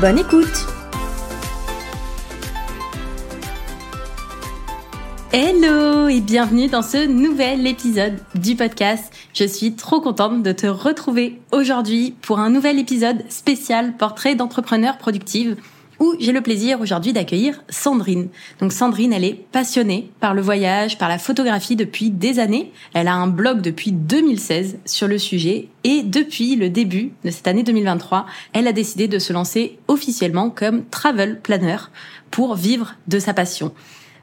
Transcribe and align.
Bonne 0.00 0.18
écoute 0.18 0.66
Hello 5.32 6.08
et 6.08 6.20
bienvenue 6.20 6.68
dans 6.68 6.82
ce 6.82 7.06
nouvel 7.06 7.66
épisode 7.66 8.18
du 8.34 8.56
podcast. 8.56 9.10
Je 9.32 9.44
suis 9.44 9.74
trop 9.74 10.02
contente 10.02 10.42
de 10.42 10.52
te 10.52 10.66
retrouver 10.66 11.40
aujourd'hui 11.50 12.14
pour 12.20 12.40
un 12.40 12.50
nouvel 12.50 12.78
épisode 12.78 13.24
spécial 13.30 13.96
portrait 13.96 14.34
d'entrepreneur 14.34 14.98
productive 14.98 15.56
où 15.98 16.14
j'ai 16.18 16.32
le 16.32 16.40
plaisir 16.40 16.80
aujourd'hui 16.80 17.12
d'accueillir 17.12 17.62
Sandrine. 17.68 18.28
Donc 18.60 18.72
Sandrine, 18.72 19.12
elle 19.12 19.24
est 19.24 19.34
passionnée 19.52 20.10
par 20.20 20.34
le 20.34 20.42
voyage, 20.42 20.98
par 20.98 21.08
la 21.08 21.18
photographie 21.18 21.76
depuis 21.76 22.10
des 22.10 22.38
années. 22.38 22.72
Elle 22.94 23.08
a 23.08 23.14
un 23.14 23.26
blog 23.26 23.60
depuis 23.60 23.92
2016 23.92 24.78
sur 24.84 25.08
le 25.08 25.18
sujet 25.18 25.68
et 25.84 26.02
depuis 26.02 26.56
le 26.56 26.68
début 26.68 27.12
de 27.24 27.30
cette 27.30 27.46
année 27.46 27.62
2023, 27.62 28.26
elle 28.52 28.68
a 28.68 28.72
décidé 28.72 29.08
de 29.08 29.18
se 29.18 29.32
lancer 29.32 29.78
officiellement 29.88 30.50
comme 30.50 30.84
travel 30.86 31.40
planner 31.40 31.76
pour 32.30 32.54
vivre 32.54 32.94
de 33.06 33.18
sa 33.18 33.34
passion. 33.34 33.72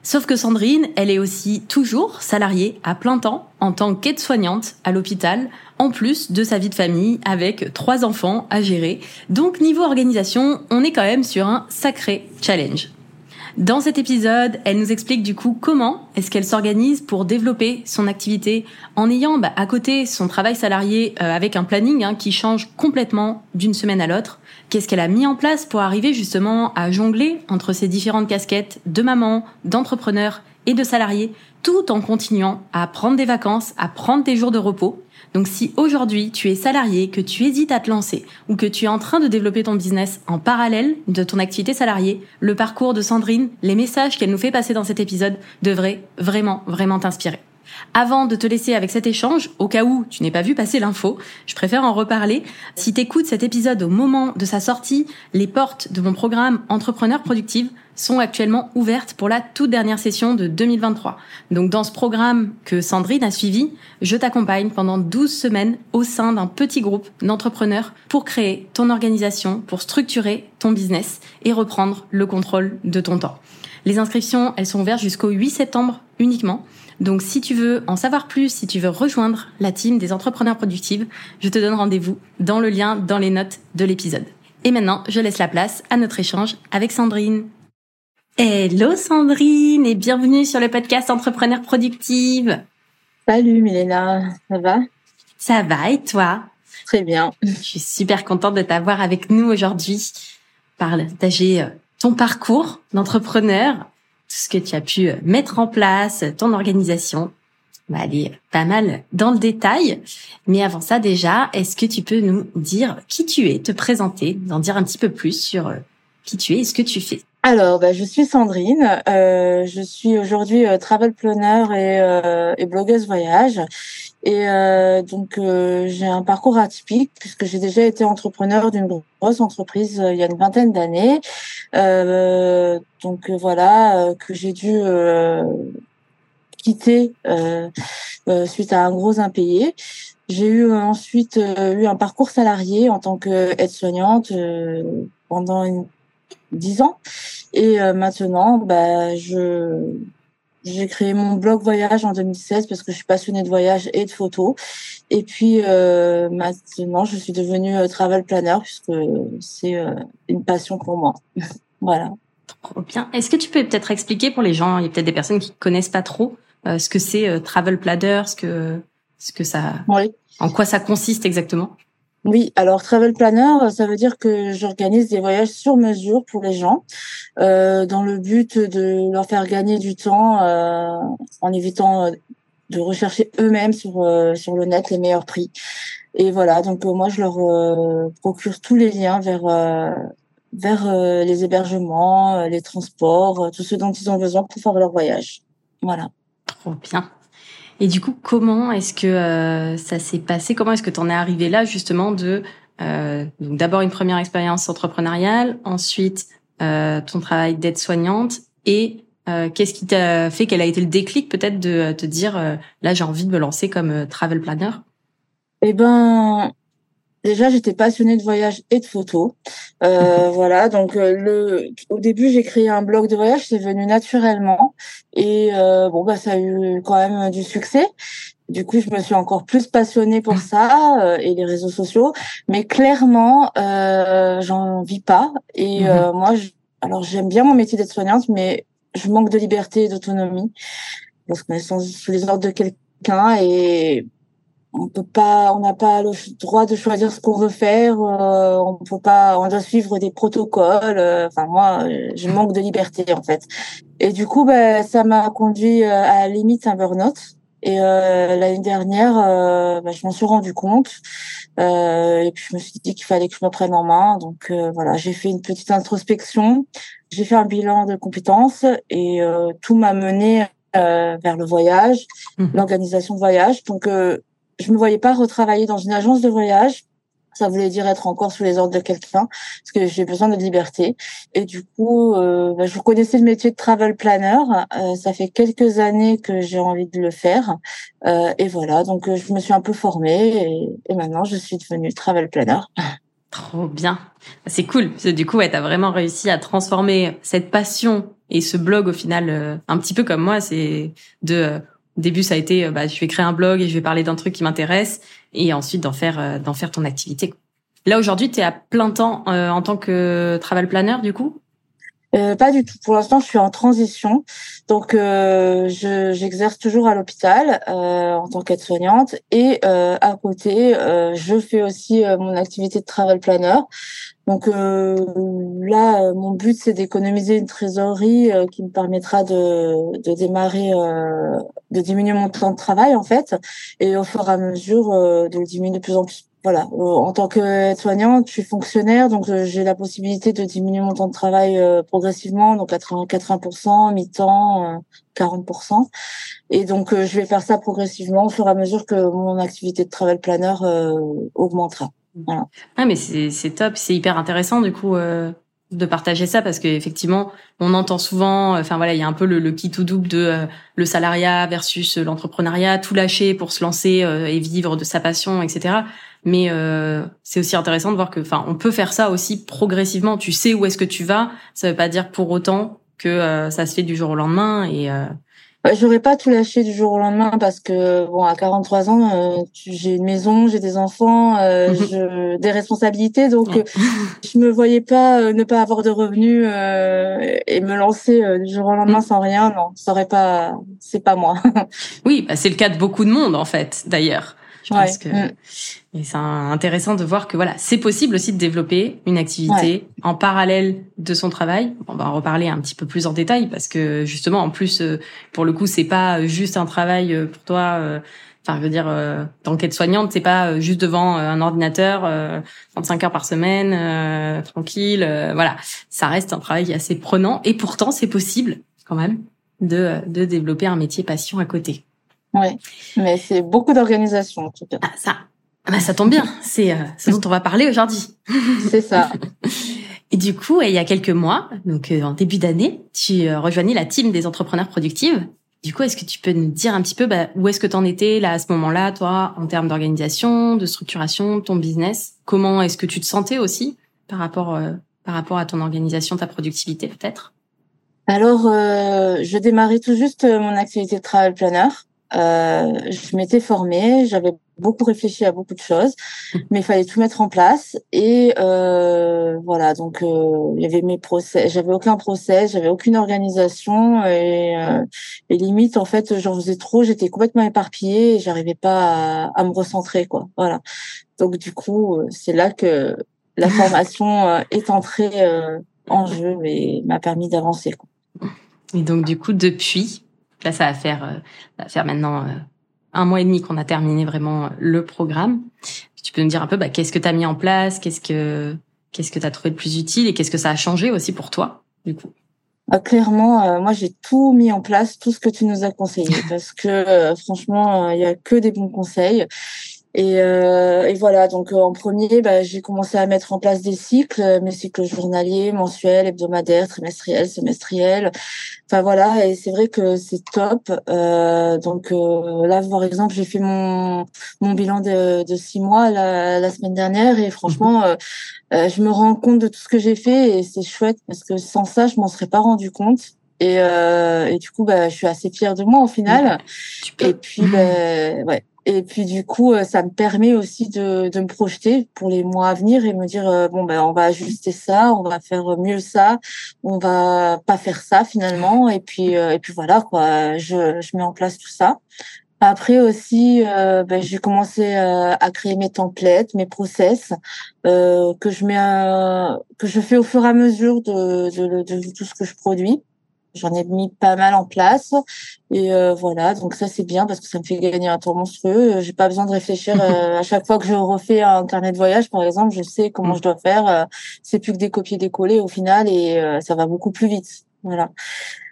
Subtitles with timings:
[0.06, 4.92] Sauf que Sandrine, elle est aussi toujours salariée à plein temps en tant qu'aide-soignante à
[4.92, 9.00] l'hôpital, en plus de sa vie de famille avec trois enfants à gérer.
[9.30, 12.90] Donc niveau organisation, on est quand même sur un sacré challenge.
[13.56, 18.08] Dans cet épisode, elle nous explique du coup comment est-ce qu'elle s'organise pour développer son
[18.08, 18.66] activité
[18.98, 22.70] en ayant bah, à côté son travail salarié euh, avec un planning hein, qui change
[22.76, 24.40] complètement d'une semaine à l'autre.
[24.74, 28.80] Qu'est-ce qu'elle a mis en place pour arriver justement à jongler entre ces différentes casquettes
[28.88, 34.24] de maman, d'entrepreneur et de salarié, tout en continuant à prendre des vacances, à prendre
[34.24, 35.00] des jours de repos?
[35.36, 38.86] Donc si aujourd'hui tu es salarié, que tu hésites à te lancer ou que tu
[38.86, 42.96] es en train de développer ton business en parallèle de ton activité salariée, le parcours
[42.96, 47.42] de Sandrine, les messages qu'elle nous fait passer dans cet épisode devraient vraiment, vraiment t'inspirer.
[47.94, 50.80] Avant de te laisser avec cet échange, au cas où tu n'es pas vu passer
[50.80, 52.44] l'info, je préfère en reparler.
[52.76, 57.22] Si t'écoutes cet épisode au moment de sa sortie, les portes de mon programme Entrepreneur
[57.22, 61.18] Productive sont actuellement ouvertes pour la toute dernière session de 2023.
[61.52, 63.72] Donc dans ce programme que Sandrine a suivi,
[64.02, 69.62] je t'accompagne pendant 12 semaines au sein d'un petit groupe d'entrepreneurs pour créer ton organisation,
[69.62, 73.38] pour structurer ton business et reprendre le contrôle de ton temps.
[73.86, 76.66] Les inscriptions, elles sont ouvertes jusqu'au 8 septembre uniquement.
[77.00, 80.58] Donc si tu veux en savoir plus, si tu veux rejoindre la team des entrepreneurs
[80.58, 81.04] productifs,
[81.40, 84.26] je te donne rendez-vous dans le lien dans les notes de l'épisode.
[84.64, 87.50] Et maintenant, je laisse la place à notre échange avec Sandrine.
[88.38, 92.64] Hello Sandrine et bienvenue sur le podcast Entrepreneur Productive.
[93.28, 94.80] Salut Milena, ça va?
[95.38, 96.44] Ça va et toi?
[96.86, 97.32] Très bien.
[97.44, 100.12] Je suis super contente de t'avoir avec nous aujourd'hui,
[100.78, 101.68] partager euh,
[102.00, 103.90] ton parcours d'entrepreneur,
[104.36, 107.32] ce que tu as pu mettre en place, ton organisation.
[107.90, 110.02] On va aller pas mal dans le détail.
[110.48, 114.40] Mais avant ça déjà, est-ce que tu peux nous dire qui tu es, te présenter,
[114.50, 115.76] en dire un petit peu plus sur euh,
[116.24, 117.22] qui tu es et ce que tu fais?
[117.46, 119.02] Alors, bah, je suis Sandrine.
[119.10, 123.60] Euh, je suis aujourd'hui euh, travel planner et, euh, et, blogueuse voyage.
[124.24, 128.88] Et euh, donc, euh, j'ai un parcours atypique puisque j'ai déjà été entrepreneur d'une
[129.22, 131.20] grosse entreprise il y a une vingtaine d'années.
[133.04, 134.80] donc voilà, que j'ai dû
[136.58, 137.14] quitter
[138.46, 139.76] suite à un gros impayé.
[140.30, 144.32] J'ai eu ensuite eu un parcours salarié en tant qu'aide-soignante
[145.28, 145.86] pendant
[146.54, 146.98] dix ans.
[147.54, 149.98] Et euh, maintenant, bah, je
[150.64, 154.06] j'ai créé mon blog voyage en 2016 parce que je suis passionnée de voyage et
[154.06, 154.56] de photos.
[155.10, 158.92] Et puis euh, maintenant, je suis devenue euh, travel planner puisque
[159.40, 159.76] c'est
[160.28, 161.14] une passion pour moi.
[161.82, 162.12] voilà.
[162.62, 163.10] Trop bien.
[163.14, 165.40] Est-ce que tu peux peut-être expliquer pour les gens, il y a peut-être des personnes
[165.40, 166.36] qui connaissent pas trop
[166.66, 168.80] ce que c'est travel planner, ce que
[169.18, 170.12] ce que ça, oui.
[170.40, 171.78] en quoi ça consiste exactement?
[172.26, 176.54] Oui, alors travel planner, ça veut dire que j'organise des voyages sur mesure pour les
[176.54, 176.86] gens,
[177.40, 181.00] euh, dans le but de leur faire gagner du temps euh,
[181.42, 182.12] en évitant euh,
[182.70, 185.52] de rechercher eux-mêmes sur euh, sur le net les meilleurs prix.
[186.16, 187.38] Et voilà, donc moi je leur
[188.22, 189.42] procure tous les liens vers
[190.54, 190.94] vers
[191.26, 195.42] les hébergements, les transports, tout ce dont ils ont besoin pour faire leur voyage.
[195.82, 196.10] Voilà.
[196.46, 197.10] Trop bien.
[197.80, 200.56] Et du coup, comment est-ce que euh, ça s'est passé?
[200.56, 202.44] Comment est-ce que tu en es arrivé là justement de
[202.82, 206.28] euh, d'abord une première expérience entrepreneuriale, ensuite
[206.62, 211.30] euh, ton travail d'aide-soignante et euh, qu'est-ce qui t'a fait Quel a été le déclic
[211.30, 214.72] peut-être de te dire là j'ai envie de me lancer comme travel planner?
[215.62, 216.52] Eh ben,
[217.24, 219.32] déjà j'étais passionnée de voyage et de photos.
[219.84, 223.86] Euh, voilà, donc euh, le au début j'ai créé un blog de voyage, c'est venu
[223.86, 224.76] naturellement
[225.14, 227.88] et euh, bon bah ça a eu quand même du succès.
[228.50, 232.14] Du coup, je me suis encore plus passionnée pour ça euh, et les réseaux sociaux,
[232.48, 235.34] mais clairement, euh, j'en vis pas.
[235.56, 236.20] Et euh, mhm.
[236.20, 236.50] moi, je,
[236.82, 238.66] alors j'aime bien mon métier d'être soignante, mais
[238.96, 240.52] je manque de liberté et d'autonomie
[241.28, 244.06] parce qu'on est sous les ordres de quelqu'un et
[244.74, 248.00] on peut pas, on n'a pas le droit de choisir ce qu'on veut faire.
[248.02, 250.98] Euh, on peut pas, on doit suivre des protocoles.
[250.98, 251.86] Euh, enfin, moi,
[252.16, 253.44] je manque de liberté en fait.
[254.00, 257.18] Et du coup, ben, ça m'a conduit euh, à la limite un burn-out.
[257.66, 259.14] Et l'année dernière,
[259.82, 260.90] ben, je m'en suis rendu compte.
[261.58, 264.18] et puis je me suis dit qu'il fallait que je me prenne en main.
[264.18, 266.66] Donc voilà, j'ai fait une petite introspection.
[267.10, 269.22] J'ai fait un bilan de compétences et
[269.62, 272.06] tout m'a mené vers le voyage,
[272.38, 272.48] mmh.
[272.54, 273.64] l'organisation de voyage.
[273.64, 273.88] Donc
[274.60, 276.86] je me voyais pas retravailler dans une agence de voyage.
[277.36, 280.36] Ça voulait dire être encore sous les ordres de quelqu'un, parce que j'ai besoin de
[280.36, 280.96] liberté.
[281.34, 284.38] Et du coup, euh, bah, je connaissais le métier de travel planner.
[284.78, 287.58] Euh, ça fait quelques années que j'ai envie de le faire.
[288.06, 291.58] Euh, et voilà, donc euh, je me suis un peu formée et, maintenant je suis
[291.58, 292.60] devenue travel planner.
[293.32, 293.98] Trop bien.
[294.46, 294.92] C'est cool.
[294.92, 298.88] Parce du coup, ouais, tu as vraiment réussi à transformer cette passion et ce blog
[298.88, 301.62] au final, euh, un petit peu comme moi, c'est de
[301.98, 304.04] début, ça a été, euh, bah, je vais créer un blog et je vais parler
[304.04, 305.02] d'un truc qui m'intéresse,
[305.34, 307.34] et ensuite d'en faire, euh, d'en faire ton activité.
[307.86, 311.42] Là aujourd'hui, tu es à plein temps euh, en tant que travel planner, du coup?
[312.16, 312.78] Euh, pas du tout.
[312.84, 314.24] Pour l'instant, je suis en transition.
[314.68, 319.16] Donc, euh, j'exerce toujours à l'hôpital euh, en tant qu'aide-soignante.
[319.32, 320.74] Et à côté,
[321.16, 323.60] je fais aussi mon activité de travel planner.
[324.28, 330.72] Donc là, mon but, c'est d'économiser une trésorerie qui me permettra de, de démarrer,
[331.72, 333.36] de diminuer mon temps de travail, en fait.
[333.80, 336.76] Et au fur et à mesure, de le diminuer de plus en plus voilà, euh,
[336.76, 340.94] en tant que soignante, je suis fonctionnaire, donc euh, j'ai la possibilité de diminuer mon
[340.94, 344.84] temps de travail euh, progressivement, donc 80%, 80% mi-temps,
[345.16, 345.88] 40%.
[346.50, 349.86] Et donc je vais faire ça progressivement au fur et à mesure que mon activité
[349.86, 350.56] de travel planner
[351.34, 351.92] augmentera.
[352.28, 352.48] Voilà.
[352.76, 354.96] Ah mais c'est top, c'est hyper intéressant du coup
[355.78, 359.26] de partager ça parce qu'effectivement on entend souvent enfin voilà il y a un peu
[359.26, 364.06] le, le qui tout double de le salariat versus l'entrepreneuriat tout lâcher pour se lancer
[364.28, 365.84] et vivre de sa passion etc
[366.26, 370.18] mais euh, c'est aussi intéressant de voir que, enfin, on peut faire ça aussi progressivement.
[370.18, 371.32] Tu sais où est-ce que tu vas.
[371.54, 374.66] Ça veut pas dire pour autant que euh, ça se fait du jour au lendemain.
[374.66, 374.90] Et
[375.66, 375.76] euh...
[375.80, 379.44] j'aurais pas tout lâché du jour au lendemain parce que bon, à 43 ans, euh,
[379.54, 381.76] j'ai une maison, j'ai des enfants, euh, mhm.
[381.76, 383.50] je, des responsabilités, donc
[384.24, 388.76] je me voyais pas ne pas avoir de revenus et me lancer du jour au
[388.76, 389.06] lendemain mhm.
[389.06, 389.50] sans rien.
[389.56, 390.54] Non, ça aurait pas.
[390.80, 391.36] C'est pas moi.
[392.06, 394.36] oui, bah, c'est le cas de beaucoup de monde en fait, d'ailleurs.
[394.64, 395.32] Je pense que mm.
[395.94, 400.16] et c'est intéressant de voir que voilà, c'est possible aussi de développer une activité en
[400.16, 401.74] parallèle de son travail.
[401.88, 404.82] On va en reparler un petit peu plus en détail parce que justement, en plus,
[404.82, 405.00] euh,
[405.34, 407.78] pour le coup, c'est pas juste un travail euh, pour toi.
[407.80, 408.00] Euh,
[408.48, 408.86] enfin, je veux dire,
[409.44, 412.02] dans le soignante, c'est pas juste devant un ordinateur,
[412.74, 415.00] 35 heures par semaine, tranquille.
[415.34, 415.56] voilà,
[415.90, 419.20] ça reste un travail assez prenant et pourtant, c'est possible quand même
[419.62, 421.86] de de développer un métier passion à côté.
[422.34, 422.58] Oui,
[422.98, 424.80] mais c'est beaucoup d'organisation en tout cas.
[424.82, 425.16] Ah, ça,
[425.66, 426.26] ah bah, ça tombe bien.
[426.42, 428.10] C'est euh, ce dont on va parler aujourd'hui.
[428.70, 429.10] c'est ça.
[430.12, 433.40] Et du coup, il y a quelques mois, donc euh, en début d'année, tu euh,
[433.40, 435.26] rejoignais la team des entrepreneurs productives.
[435.64, 437.68] Du coup, est-ce que tu peux nous dire un petit peu bah, où est-ce que
[437.68, 442.16] tu en étais là à ce moment-là, toi, en termes d'organisation, de structuration, ton business?
[442.26, 443.78] Comment est-ce que tu te sentais aussi
[444.10, 444.60] par rapport
[445.06, 447.34] par rapport à ton organisation, ta productivité peut-être?
[448.08, 451.70] Alors, je démarrais tout juste mon activité de travel planner.
[452.16, 455.96] Euh, je m'étais formée, j'avais beaucoup réfléchi à beaucoup de choses,
[456.52, 457.78] mais il fallait tout mettre en place.
[457.92, 462.96] Et euh, voilà, donc euh, il y avait mes procès, j'avais aucun procès, j'avais aucune
[462.96, 464.86] organisation et, euh,
[465.30, 469.44] et limite en fait j'en faisais trop, j'étais complètement éparpillée et j'arrivais pas à, à,
[469.44, 470.30] me recentrer quoi.
[470.38, 470.62] Voilà.
[471.20, 472.96] Donc du coup c'est là que
[473.38, 475.12] la formation est entrée
[475.90, 477.74] en jeu et m'a permis d'avancer.
[478.76, 480.03] Et donc du coup depuis
[480.44, 481.14] Là, ça va faire, euh,
[481.58, 482.34] ça va faire maintenant euh,
[482.94, 485.42] un mois et demi qu'on a terminé vraiment le programme.
[486.04, 488.02] Tu peux nous dire un peu, bah, qu'est-ce que tu as mis en place, qu'est-ce
[488.02, 488.56] que
[488.92, 490.08] qu'est-ce que tu as trouvé le plus utile?
[490.08, 492.12] Et qu'est-ce que ça a changé aussi pour toi, du coup?
[492.72, 495.72] Ah, Clairement, euh, moi j'ai tout mis en place, tout ce que tu nous as
[495.72, 499.28] conseillé, parce que franchement, il y a que des bons conseils.
[499.96, 503.62] Et, euh, et voilà, donc euh, en premier, bah, j'ai commencé à mettre en place
[503.62, 508.12] des cycles, mes cycles journaliers, mensuels, hebdomadaires, trimestriels, semestriels.
[508.66, 510.72] Enfin voilà, et c'est vrai que c'est top.
[510.90, 514.08] Euh, donc euh, là, par exemple, j'ai fait mon
[514.42, 517.98] mon bilan de, de six mois la, la semaine dernière et franchement, mhm.
[518.54, 521.24] euh, je me rends compte de tout ce que j'ai fait et c'est chouette parce
[521.24, 523.12] que sans ça, je m'en serais pas rendu compte.
[523.40, 526.40] Et, euh, et du coup, bah, je suis assez fière de moi au final.
[527.00, 531.20] Et puis, bah, ouais, et puis du coup, euh, ça me permet aussi de, de
[531.20, 534.04] me projeter pour les mois à venir et me dire euh, bon ben on va
[534.06, 536.20] ajuster ça, on va faire mieux ça,
[536.64, 538.70] on va pas faire ça finalement.
[538.70, 541.80] Et puis euh, et puis voilà quoi, je, je mets en place tout ça.
[542.40, 547.14] Après aussi, ben, j'ai commencé à créer mes templates, mes process
[547.64, 548.58] que je mets
[549.58, 552.36] que je fais au fur et à mesure de, de, de tout ce que je
[552.36, 552.84] produis.
[553.36, 554.94] J'en ai mis pas mal en place
[555.50, 558.14] et euh, voilà donc ça c'est bien parce que ça me fait gagner un temps
[558.14, 558.80] monstrueux.
[558.82, 561.78] J'ai pas besoin de réfléchir euh, à chaque fois que je refais un carnet de
[561.78, 563.18] voyage par exemple, je sais comment mm.
[563.18, 563.68] je dois faire.
[563.68, 563.86] Euh,
[564.22, 567.46] c'est plus que des copier décoller au final et ça va beaucoup plus vite.
[567.64, 567.90] Voilà.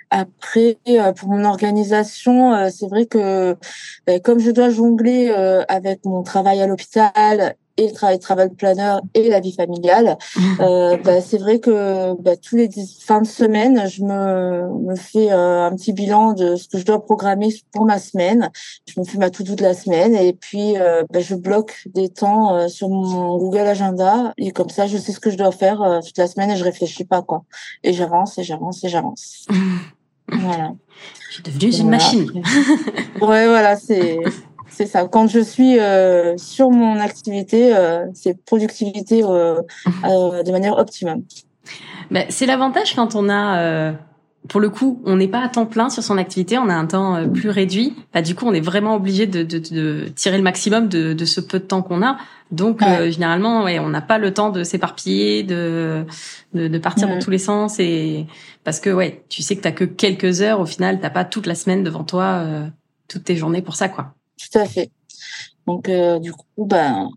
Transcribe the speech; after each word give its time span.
Après, 0.09 0.77
pour 1.15 1.29
mon 1.29 1.45
organisation, 1.45 2.69
c'est 2.69 2.87
vrai 2.87 3.05
que 3.05 3.55
ben, 4.05 4.19
comme 4.19 4.39
je 4.39 4.51
dois 4.51 4.69
jongler 4.69 5.29
avec 5.69 6.03
mon 6.05 6.23
travail 6.23 6.61
à 6.61 6.67
l'hôpital 6.67 7.55
et 7.77 7.87
le 7.87 7.93
travail 7.93 8.19
travail 8.19 8.49
planner 8.49 8.97
et 9.13 9.29
la 9.29 9.39
vie 9.39 9.53
familiale, 9.53 10.17
euh, 10.59 10.97
bah, 10.97 11.21
c'est 11.21 11.37
vrai 11.37 11.59
que 11.59 12.13
bah, 12.21 12.35
tous 12.35 12.55
les 12.55 12.69
fins 12.99 13.21
de 13.21 13.27
semaine, 13.27 13.87
je 13.89 14.03
me, 14.03 14.67
me 14.79 14.95
fais 14.95 15.31
euh, 15.31 15.65
un 15.65 15.75
petit 15.75 15.93
bilan 15.93 16.33
de 16.33 16.55
ce 16.55 16.67
que 16.67 16.77
je 16.77 16.85
dois 16.85 17.03
programmer 17.03 17.49
pour 17.71 17.85
ma 17.85 17.99
semaine. 17.99 18.49
Je 18.87 18.99
me 18.99 19.05
fais 19.05 19.17
ma 19.17 19.29
tout 19.29 19.43
de 19.43 19.61
la 19.61 19.73
semaine 19.73 20.15
et 20.15 20.33
puis 20.33 20.77
euh, 20.77 21.03
bah, 21.11 21.19
je 21.19 21.35
bloque 21.35 21.87
des 21.93 22.09
temps 22.09 22.67
sur 22.69 22.89
mon 22.89 23.37
Google 23.37 23.59
Agenda 23.59 24.33
et 24.37 24.51
comme 24.51 24.69
ça, 24.69 24.87
je 24.87 24.97
sais 24.97 25.11
ce 25.11 25.19
que 25.19 25.29
je 25.29 25.37
dois 25.37 25.51
faire 25.51 26.01
toute 26.05 26.17
la 26.17 26.27
semaine 26.27 26.51
et 26.51 26.55
je 26.55 26.63
réfléchis 26.63 27.05
pas 27.05 27.21
quoi. 27.21 27.43
Et 27.83 27.93
j'avance 27.93 28.37
et 28.37 28.43
j'avance 28.43 28.83
et 28.83 28.89
j'avance. 28.89 29.47
voilà. 30.27 30.73
Je 31.29 31.35
suis 31.35 31.43
devenue 31.43 31.73
une 31.73 31.89
machine. 31.89 32.43
ouais, 33.21 33.47
voilà, 33.47 33.75
c'est 33.77 34.19
c'est 34.71 34.85
ça. 34.85 35.07
Quand 35.07 35.27
je 35.27 35.39
suis 35.39 35.79
euh, 35.79 36.37
sur 36.37 36.71
mon 36.71 36.99
activité, 36.99 37.75
euh, 37.75 38.05
c'est 38.13 38.43
productivité 38.45 39.23
euh, 39.23 39.61
euh, 40.05 40.43
de 40.43 40.51
manière 40.51 40.77
optimum. 40.77 41.23
Ben, 42.09 42.25
c'est 42.29 42.45
l'avantage 42.45 42.95
quand 42.95 43.15
on 43.15 43.29
a, 43.29 43.59
euh, 43.59 43.91
pour 44.47 44.61
le 44.61 44.69
coup, 44.69 45.01
on 45.05 45.17
n'est 45.17 45.27
pas 45.27 45.41
à 45.41 45.49
temps 45.49 45.65
plein 45.65 45.89
sur 45.89 46.03
son 46.03 46.17
activité, 46.17 46.57
on 46.57 46.69
a 46.69 46.73
un 46.73 46.85
temps 46.85 47.15
euh, 47.15 47.27
plus 47.27 47.49
réduit. 47.49 47.95
Bah, 48.13 48.21
du 48.21 48.33
coup, 48.33 48.45
on 48.45 48.53
est 48.53 48.61
vraiment 48.61 48.95
obligé 48.95 49.27
de, 49.27 49.43
de, 49.43 49.59
de, 49.59 50.07
tirer 50.15 50.37
le 50.37 50.43
maximum 50.43 50.87
de, 50.87 51.13
de, 51.13 51.25
ce 51.25 51.41
peu 51.41 51.59
de 51.59 51.65
temps 51.65 51.81
qu'on 51.81 52.01
a. 52.01 52.17
Donc, 52.51 52.81
généralement, 52.81 53.63
ouais, 53.63 53.79
on 53.79 53.87
n'a 53.87 54.01
pas 54.01 54.17
le 54.17 54.33
temps 54.33 54.49
de 54.49 54.65
s'éparpiller, 54.65 55.43
de, 55.43 56.05
de, 56.53 56.67
de, 56.67 56.77
partir 56.79 57.07
dans 57.07 57.17
tous 57.17 57.31
les 57.31 57.37
sens. 57.37 57.79
Et 57.79 58.25
parce 58.65 58.81
que, 58.81 58.89
ouais, 58.89 59.23
tu 59.29 59.41
sais 59.41 59.55
que 59.55 59.61
t'as 59.61 59.71
que 59.71 59.85
quelques 59.85 60.41
heures. 60.41 60.59
Au 60.59 60.65
final, 60.65 60.99
t'as 60.99 61.09
pas 61.09 61.23
toute 61.23 61.45
la 61.45 61.55
semaine 61.55 61.81
devant 61.81 62.03
toi, 62.03 62.43
toutes 63.07 63.23
tes 63.23 63.37
journées 63.37 63.61
pour 63.61 63.77
ça, 63.77 63.87
quoi. 63.87 64.15
Tout 64.49 64.57
à 64.57 64.65
fait. 64.65 64.91
Donc, 65.67 65.89
euh, 65.89 66.19
du 66.19 66.33
coup, 66.33 66.65
ben, 66.65 67.09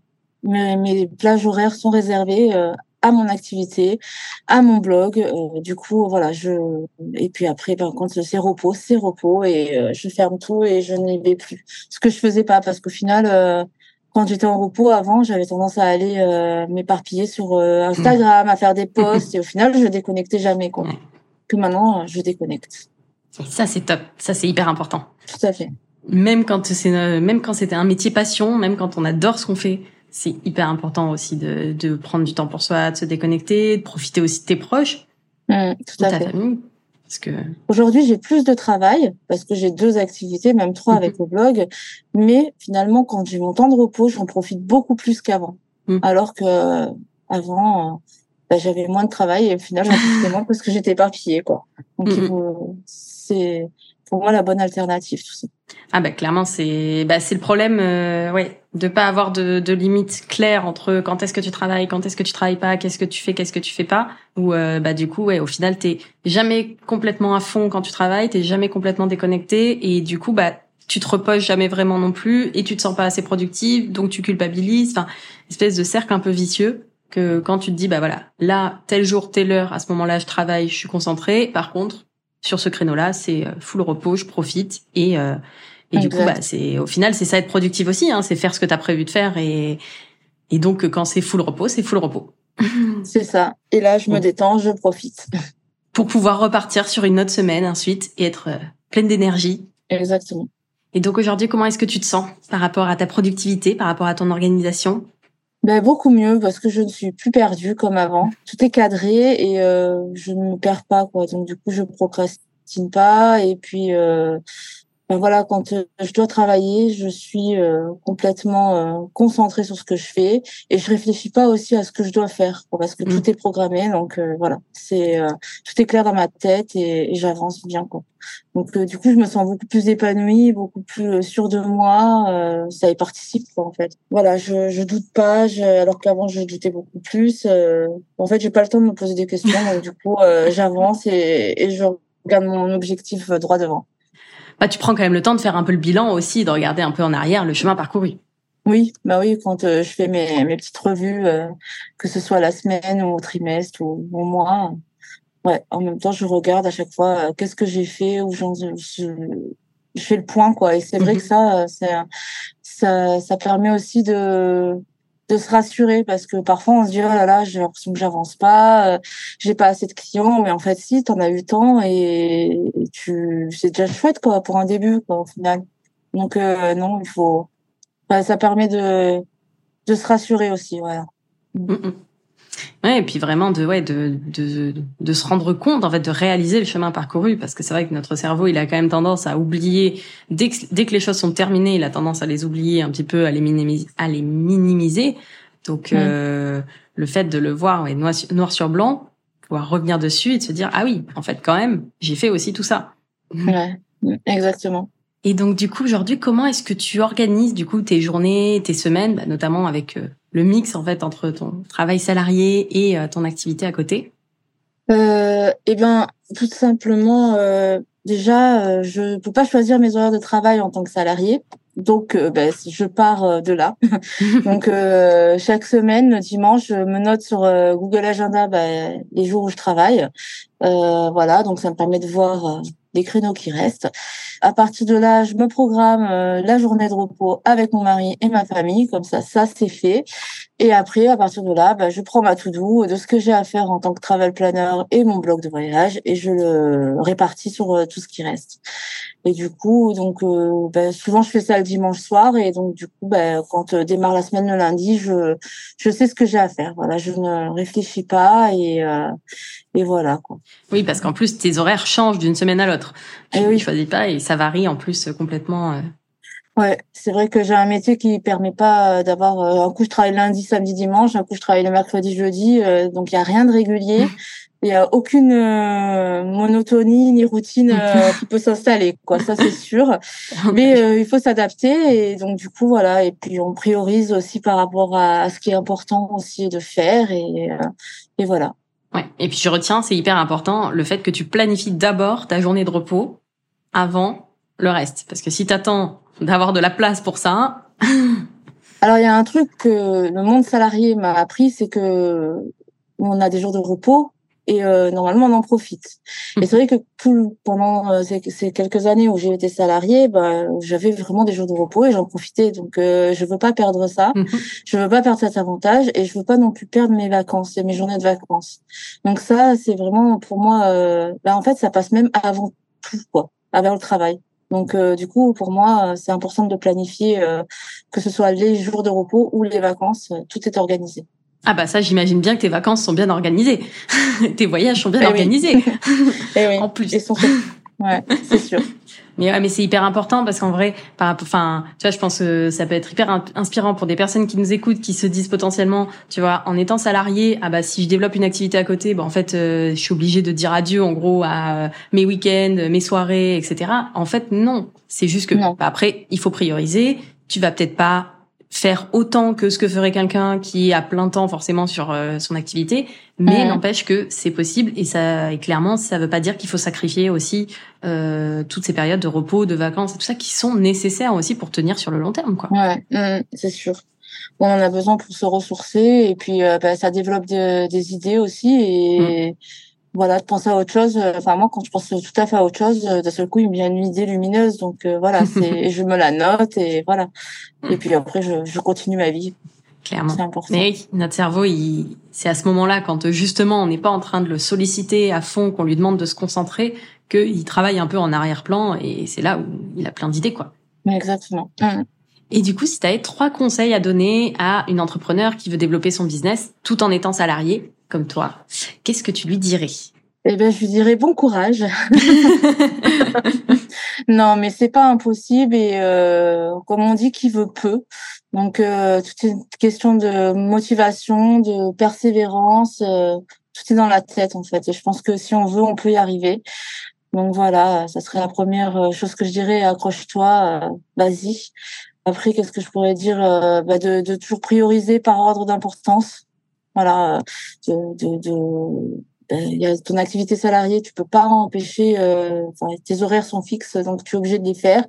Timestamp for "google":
227.77-228.03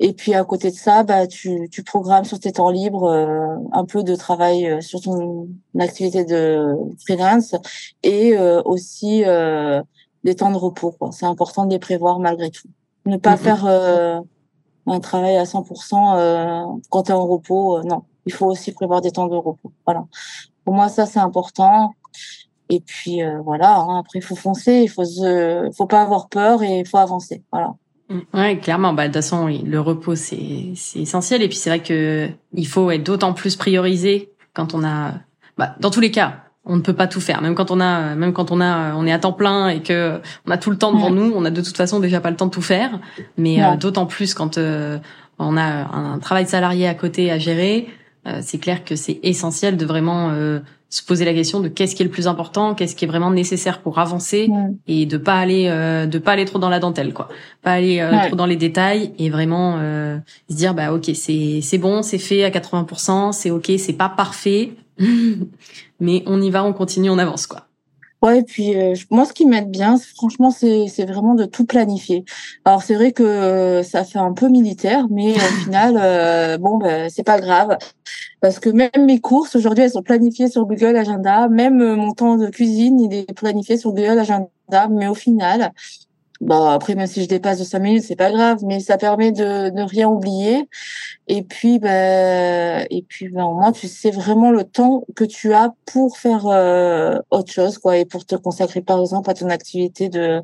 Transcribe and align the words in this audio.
Et 0.00 0.12
puis 0.12 0.34
à 0.34 0.44
côté 0.44 0.70
de 0.70 0.76
ça, 0.76 1.04
bah 1.04 1.28
tu, 1.28 1.68
tu 1.70 1.84
programmes 1.84 2.24
sur 2.24 2.40
tes 2.40 2.52
temps 2.52 2.70
libres 2.70 3.04
euh, 3.04 3.56
un 3.72 3.84
peu 3.84 4.02
de 4.02 4.16
travail 4.16 4.66
euh, 4.66 4.80
sur 4.80 5.00
ton 5.00 5.48
activité 5.78 6.24
de 6.24 6.74
freelance 7.06 7.54
et 8.02 8.36
euh, 8.36 8.62
aussi 8.64 9.22
des 10.24 10.34
temps 10.34 10.50
de 10.50 10.56
repos. 10.56 10.96
C'est 11.12 11.26
important 11.26 11.64
de 11.64 11.70
les 11.70 11.78
prévoir 11.78 12.18
malgré 12.18 12.50
tout. 12.50 12.68
Ne 13.06 13.16
pas 13.16 13.36
mm-hmm. 13.36 13.38
faire 13.38 14.24
un 14.90 15.00
travail 15.00 15.36
à 15.36 15.44
100% 15.44 16.16
euh, 16.16 16.64
quand 16.90 17.04
tu 17.04 17.10
es 17.10 17.14
en 17.14 17.26
repos. 17.26 17.82
non, 17.84 18.02
il 18.26 18.32
faut 18.32 18.46
aussi 18.46 18.72
prévoir 18.72 19.00
des 19.00 19.10
temps 19.10 19.26
de 19.26 19.36
repos. 19.36 19.72
Voilà. 19.84 20.04
Pour 20.68 20.74
moi, 20.74 20.90
ça 20.90 21.06
c'est 21.06 21.18
important. 21.18 21.94
Et 22.68 22.80
puis 22.80 23.20
voilà. 23.42 23.78
Hein, 23.78 24.00
après, 24.00 24.18
il 24.18 24.22
faut 24.22 24.36
foncer. 24.36 24.82
Il 24.82 24.88
faut 24.88 25.06
se, 25.06 25.70
faut 25.74 25.86
pas 25.86 26.02
avoir 26.02 26.28
peur 26.28 26.62
et 26.62 26.80
il 26.80 26.86
faut 26.86 26.98
avancer. 26.98 27.42
Voilà. 27.50 27.72
Mm. 28.10 28.18
Ouais, 28.34 28.58
clairement. 28.58 28.92
Bah, 28.92 29.04
de 29.04 29.06
toute 29.08 29.22
façon, 29.22 29.46
le 29.46 29.80
repos, 29.80 30.14
c'est, 30.14 30.72
c'est 30.74 30.98
essentiel. 31.00 31.40
Et 31.40 31.48
puis, 31.48 31.56
c'est 31.56 31.70
vrai 31.70 31.80
que 31.80 32.28
il 32.52 32.66
faut 32.66 32.90
être 32.90 33.02
d'autant 33.02 33.32
plus 33.32 33.56
priorisé 33.56 34.30
quand 34.52 34.74
on 34.74 34.84
a, 34.84 35.14
bah, 35.56 35.74
dans 35.80 35.88
tous 35.88 36.00
les 36.00 36.10
cas, 36.10 36.42
on 36.66 36.76
ne 36.76 36.82
peut 36.82 36.92
pas 36.92 37.06
tout 37.06 37.22
faire. 37.22 37.40
Même 37.40 37.54
quand 37.54 37.70
on 37.70 37.80
a, 37.80 38.14
même 38.14 38.34
quand 38.34 38.50
on 38.50 38.60
a, 38.60 38.94
on 38.94 39.06
est 39.06 39.12
à 39.12 39.18
temps 39.18 39.32
plein 39.32 39.68
et 39.70 39.80
que 39.80 40.20
on 40.46 40.50
a 40.50 40.58
tout 40.58 40.70
le 40.70 40.76
temps 40.76 40.92
devant 40.92 41.10
nous, 41.10 41.32
on 41.34 41.46
a 41.46 41.50
de 41.50 41.62
toute 41.62 41.78
façon 41.78 41.98
déjà 41.98 42.20
pas 42.20 42.28
le 42.30 42.36
temps 42.36 42.44
de 42.44 42.50
tout 42.50 42.60
faire. 42.60 43.00
Mais 43.38 43.64
euh, 43.64 43.76
d'autant 43.76 44.04
plus 44.04 44.34
quand 44.34 44.58
euh, 44.58 44.98
on 45.38 45.56
a 45.56 45.62
un 45.64 46.18
travail 46.18 46.46
salarié 46.46 46.86
à 46.86 46.94
côté 46.94 47.30
à 47.30 47.38
gérer, 47.38 47.88
euh, 47.88 47.92
c'est 48.40 48.58
clair 48.58 48.84
que 48.84 48.96
c'est 48.96 49.20
essentiel 49.22 49.76
de 49.76 49.84
vraiment 49.84 50.32
se 50.90 51.02
poser 51.02 51.24
la 51.24 51.34
question 51.34 51.60
de 51.60 51.68
qu'est-ce 51.68 51.94
qui 51.94 52.02
est 52.02 52.06
le 52.06 52.10
plus 52.10 52.26
important, 52.26 52.74
qu'est-ce 52.74 52.96
qui 52.96 53.04
est 53.04 53.08
vraiment 53.08 53.30
nécessaire 53.30 53.80
pour 53.80 53.98
avancer 53.98 54.48
et 54.86 55.06
de 55.06 55.16
pas 55.18 55.38
aller 55.38 55.64
de 56.10 56.18
pas 56.18 56.32
aller 56.32 56.44
trop 56.44 56.58
dans 56.58 56.70
la 56.70 56.80
dentelle 56.80 57.12
quoi. 57.12 57.28
Pas 57.62 57.72
aller 57.72 58.04
trop 58.26 58.36
dans 58.36 58.46
les 58.46 58.56
détails 58.56 59.12
et 59.18 59.30
vraiment 59.30 59.78
se 60.50 60.54
dire 60.54 60.74
bah 60.74 60.92
OK, 60.92 61.10
c'est 61.14 61.60
c'est 61.62 61.78
bon, 61.78 62.02
c'est 62.02 62.18
fait 62.18 62.44
à 62.44 62.50
80%, 62.50 63.32
c'est 63.32 63.50
OK, 63.50 63.70
c'est 63.78 63.92
pas 63.92 64.08
parfait, 64.08 64.72
mais 66.00 66.22
on 66.26 66.40
y 66.40 66.50
va, 66.50 66.64
on 66.64 66.72
continue, 66.72 67.10
on 67.10 67.18
avance, 67.18 67.46
quoi. 67.46 67.67
Ouais, 68.20 68.40
et 68.40 68.42
puis 68.42 68.74
euh, 68.74 68.94
moi, 69.10 69.24
ce 69.24 69.32
qui 69.32 69.46
m'aide 69.46 69.70
bien, 69.70 69.96
franchement, 70.16 70.50
c'est 70.50 70.88
c'est 70.88 71.04
vraiment 71.04 71.34
de 71.34 71.44
tout 71.44 71.64
planifier. 71.64 72.24
Alors 72.64 72.82
c'est 72.82 72.94
vrai 72.94 73.12
que 73.12 73.22
euh, 73.22 73.82
ça 73.84 74.02
fait 74.02 74.18
un 74.18 74.32
peu 74.32 74.48
militaire, 74.48 75.06
mais 75.08 75.34
au 75.34 75.38
final, 75.64 75.96
euh, 76.00 76.58
bon, 76.58 76.78
ben 76.78 77.08
c'est 77.10 77.22
pas 77.22 77.38
grave, 77.40 77.78
parce 78.40 78.58
que 78.58 78.70
même 78.70 78.90
mes 79.06 79.20
courses 79.20 79.54
aujourd'hui, 79.54 79.84
elles 79.84 79.92
sont 79.92 80.02
planifiées 80.02 80.48
sur 80.48 80.66
Google 80.66 80.96
Agenda. 80.96 81.48
Même 81.48 81.94
mon 81.94 82.12
temps 82.12 82.36
de 82.36 82.48
cuisine, 82.48 82.98
il 83.00 83.14
est 83.14 83.32
planifié 83.34 83.76
sur 83.76 83.92
Google 83.92 84.18
Agenda. 84.18 84.50
Mais 84.90 85.06
au 85.06 85.14
final, 85.14 85.72
Bon, 86.40 86.66
après, 86.66 86.94
même 86.94 87.08
si 87.08 87.22
je 87.24 87.28
dépasse 87.28 87.58
de 87.58 87.64
5 87.64 87.78
minutes, 87.80 88.04
c'est 88.04 88.14
pas 88.16 88.30
grave, 88.30 88.60
mais 88.64 88.78
ça 88.78 88.96
permet 88.96 89.32
de 89.32 89.70
ne 89.70 89.82
rien 89.82 90.08
oublier. 90.08 90.68
Et 91.26 91.42
puis, 91.42 91.80
ben, 91.80 92.86
et 92.90 93.02
puis, 93.02 93.28
ben, 93.28 93.44
au 93.44 93.54
moins, 93.54 93.72
tu 93.72 93.88
sais 93.88 94.12
vraiment 94.12 94.52
le 94.52 94.62
temps 94.62 95.04
que 95.16 95.24
tu 95.24 95.52
as 95.52 95.74
pour 95.86 96.16
faire 96.16 96.46
euh, 96.46 97.18
autre 97.30 97.52
chose, 97.52 97.78
quoi, 97.78 97.96
et 97.96 98.04
pour 98.04 98.24
te 98.24 98.36
consacrer, 98.36 98.82
par 98.82 99.00
exemple, 99.00 99.28
à 99.30 99.34
ton 99.34 99.50
activité 99.50 100.08
de 100.08 100.42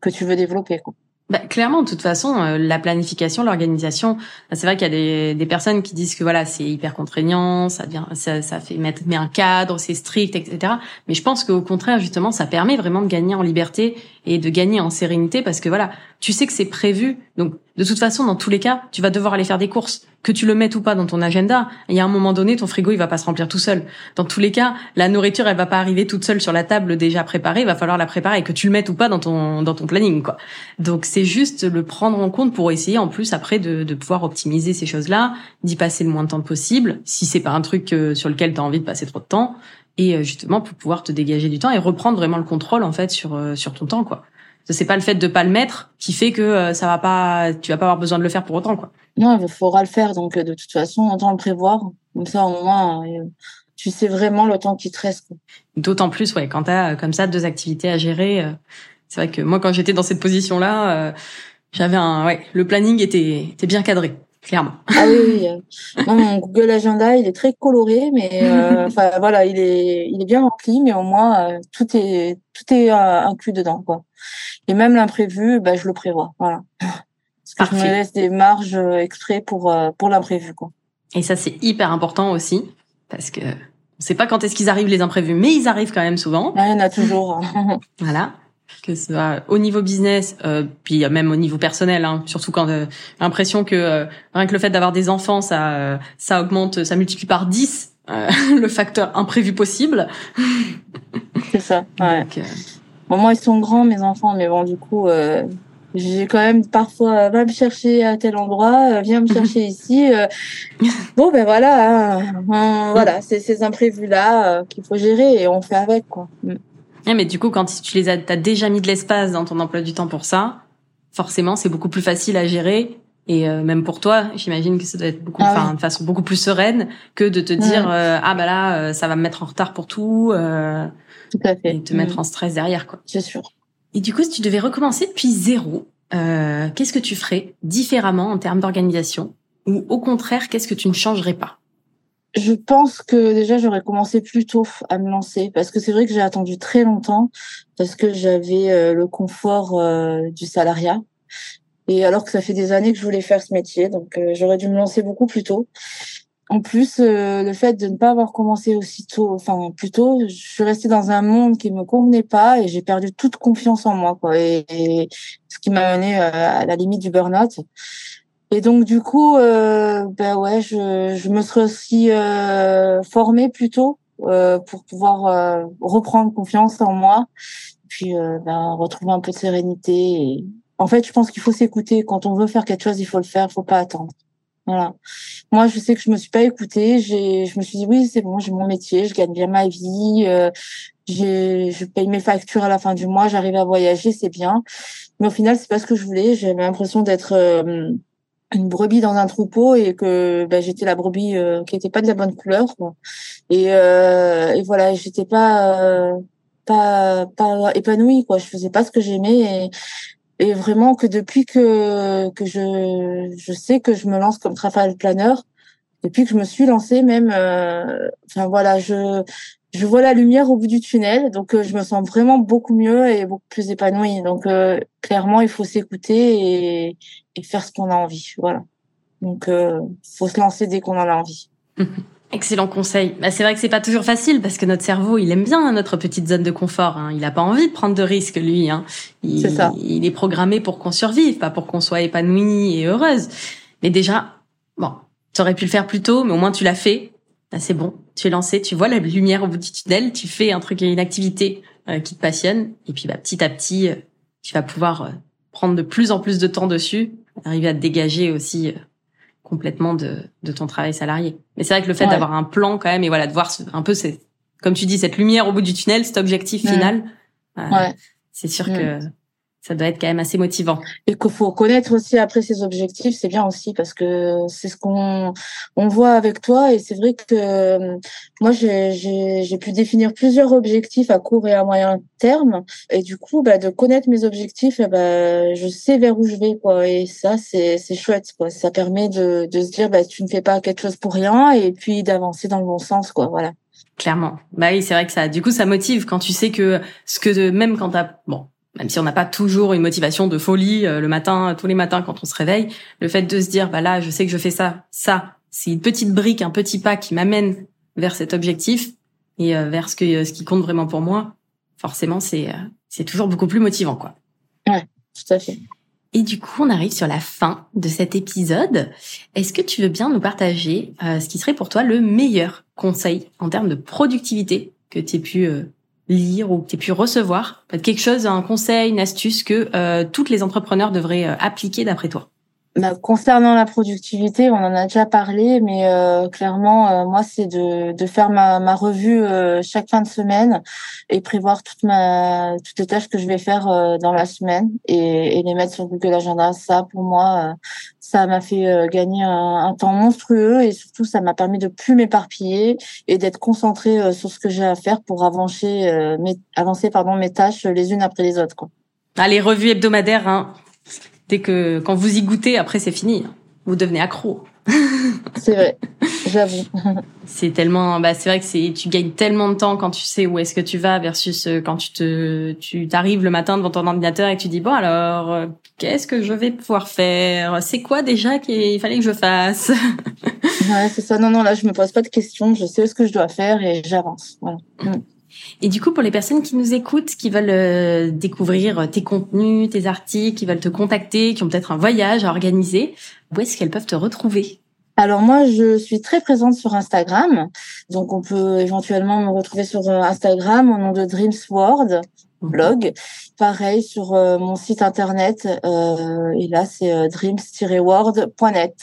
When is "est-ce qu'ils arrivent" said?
84.42-84.88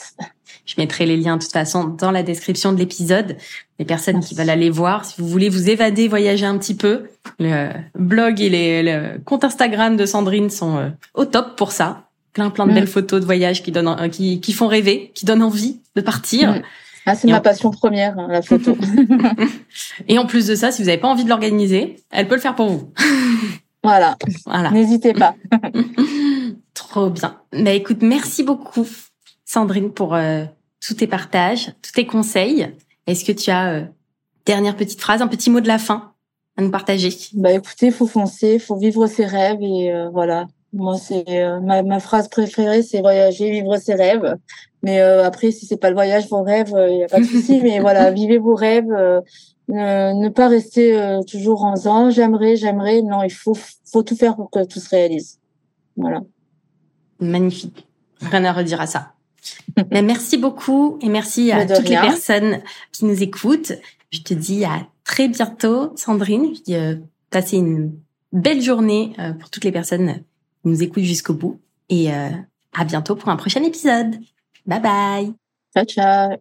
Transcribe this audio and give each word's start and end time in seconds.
Je 0.64 0.74
mettrai 0.78 1.06
les 1.06 1.16
liens 1.16 1.36
de 1.38 1.42
toute 1.42 1.52
façon 1.52 1.84
dans 1.84 2.10
la 2.10 2.22
description 2.22 2.72
de 2.72 2.78
l'épisode. 2.78 3.36
Les 3.78 3.84
personnes 3.84 4.20
qui 4.20 4.34
veulent 4.34 4.50
aller 4.50 4.70
voir, 4.70 5.04
si 5.04 5.20
vous 5.20 5.26
voulez 5.26 5.48
vous 5.48 5.68
évader, 5.70 6.06
voyager 6.08 6.46
un 6.46 6.56
petit 6.58 6.74
peu, 6.76 7.08
le 7.40 7.70
blog 7.98 8.40
et 8.40 8.48
les, 8.48 8.82
le 8.82 9.18
compte 9.24 9.44
Instagram 9.44 9.96
de 9.96 10.06
Sandrine 10.06 10.50
sont 10.50 10.92
au 11.14 11.24
top 11.24 11.56
pour 11.56 11.72
ça. 11.72 12.04
Plein 12.32 12.48
plein 12.50 12.66
de 12.66 12.70
Mm. 12.72 12.74
belles 12.74 12.86
photos 12.86 13.20
de 13.20 13.26
voyage 13.26 13.62
qui 13.62 13.72
donnent, 13.72 14.08
qui, 14.10 14.40
qui 14.40 14.52
font 14.52 14.68
rêver, 14.68 15.10
qui 15.14 15.24
donnent 15.26 15.42
envie 15.42 15.80
de 15.96 16.00
partir. 16.00 16.52
Mm. 16.52 16.62
Ah, 17.06 17.14
c'est 17.14 17.28
ma 17.28 17.38
on- 17.38 17.42
passion 17.42 17.70
première, 17.70 18.18
hein, 18.18 18.28
la 18.30 18.42
photo. 18.42 18.76
Et 20.08 20.18
en 20.18 20.26
plus 20.26 20.46
de 20.46 20.54
ça, 20.54 20.70
si 20.70 20.82
vous 20.82 20.86
n'avez 20.86 21.00
pas 21.00 21.08
envie 21.08 21.24
de 21.24 21.28
l'organiser, 21.28 21.96
elle 22.10 22.28
peut 22.28 22.34
le 22.36 22.40
faire 22.40 22.54
pour 22.54 22.68
vous. 22.68 22.92
voilà. 23.82 24.16
Voilà. 24.46 24.70
N'hésitez 24.70 25.12
pas. 25.12 25.34
Trop 26.74 27.10
bien. 27.10 27.38
Bah 27.52 27.72
écoute, 27.72 27.98
merci 28.02 28.42
beaucoup 28.42 28.86
Sandrine 29.44 29.90
pour 29.90 30.14
euh, 30.14 30.44
tous 30.80 30.94
tes 30.94 31.06
partages, 31.06 31.72
tous 31.82 31.92
tes 31.92 32.06
conseils. 32.06 32.68
Est-ce 33.06 33.24
que 33.24 33.32
tu 33.32 33.50
as 33.50 33.72
euh, 33.72 33.84
dernière 34.46 34.76
petite 34.76 35.00
phrase, 35.00 35.22
un 35.22 35.26
petit 35.28 35.50
mot 35.50 35.60
de 35.60 35.68
la 35.68 35.78
fin 35.78 36.12
à 36.56 36.62
nous 36.62 36.70
partager? 36.70 37.10
Bah 37.34 37.52
écoutez, 37.52 37.90
faut 37.90 38.06
foncer, 38.06 38.58
faut 38.58 38.76
vivre 38.76 39.06
ses 39.06 39.26
rêves 39.26 39.60
et 39.60 39.92
euh, 39.92 40.08
voilà. 40.10 40.46
Moi, 40.72 40.96
c'est 40.96 41.24
euh, 41.28 41.60
ma, 41.60 41.82
ma 41.82 42.00
phrase 42.00 42.28
préférée, 42.28 42.82
c'est 42.82 43.00
voyager, 43.00 43.50
vivre 43.50 43.76
ses 43.76 43.94
rêves. 43.94 44.36
Mais 44.82 45.00
euh, 45.00 45.24
après, 45.24 45.50
si 45.50 45.66
c'est 45.66 45.76
pas 45.76 45.90
le 45.90 45.94
voyage, 45.94 46.28
vos 46.28 46.42
rêves, 46.42 46.74
il 46.90 46.98
y 46.98 47.04
a 47.04 47.08
pas 47.08 47.20
de 47.20 47.24
souci. 47.24 47.60
mais 47.62 47.80
voilà, 47.80 48.10
vivez 48.10 48.38
vos 48.38 48.54
rêves. 48.54 48.90
euh, 48.90 49.20
ne, 49.68 50.12
ne 50.12 50.28
pas 50.28 50.48
rester 50.48 50.98
euh, 50.98 51.22
toujours 51.22 51.64
en 51.64 51.74
disant 51.74 52.10
j'aimerais, 52.10 52.56
j'aimerais. 52.56 53.02
Non, 53.02 53.22
il 53.22 53.30
faut 53.30 53.56
faut 53.84 54.02
tout 54.02 54.16
faire 54.16 54.36
pour 54.36 54.50
que 54.50 54.64
tout 54.64 54.80
se 54.80 54.90
réalise. 54.90 55.38
Voilà. 55.96 56.22
Magnifique. 57.20 57.86
Rien 58.20 58.44
à 58.44 58.52
redire 58.52 58.80
à 58.80 58.86
ça. 58.86 59.12
Mais 59.90 60.02
merci 60.12 60.36
beaucoup 60.36 60.98
et 61.00 61.08
merci 61.08 61.52
à 61.52 61.66
toutes 61.66 61.88
les 61.88 61.96
personnes 61.96 62.60
qui 62.92 63.04
nous 63.04 63.22
écoutent. 63.22 63.72
Je 64.10 64.20
te 64.20 64.34
dis 64.34 64.64
à 64.64 64.86
très 65.04 65.28
bientôt, 65.28 65.92
Sandrine. 65.96 66.54
Je 66.54 66.62
dis 66.62 66.76
euh, 66.76 66.96
passez 67.30 67.56
une 67.58 67.92
belle 68.32 68.60
journée 68.60 69.14
euh, 69.18 69.32
pour 69.32 69.50
toutes 69.50 69.64
les 69.64 69.72
personnes 69.72 70.22
nous 70.64 70.82
écoutent 70.82 71.02
jusqu'au 71.02 71.34
bout. 71.34 71.60
Et 71.88 72.12
euh, 72.12 72.30
à 72.72 72.84
bientôt 72.84 73.16
pour 73.16 73.28
un 73.28 73.36
prochain 73.36 73.62
épisode. 73.62 74.16
Bye 74.66 74.80
bye 74.80 75.34
Ciao, 75.74 75.84
ciao. 75.84 76.36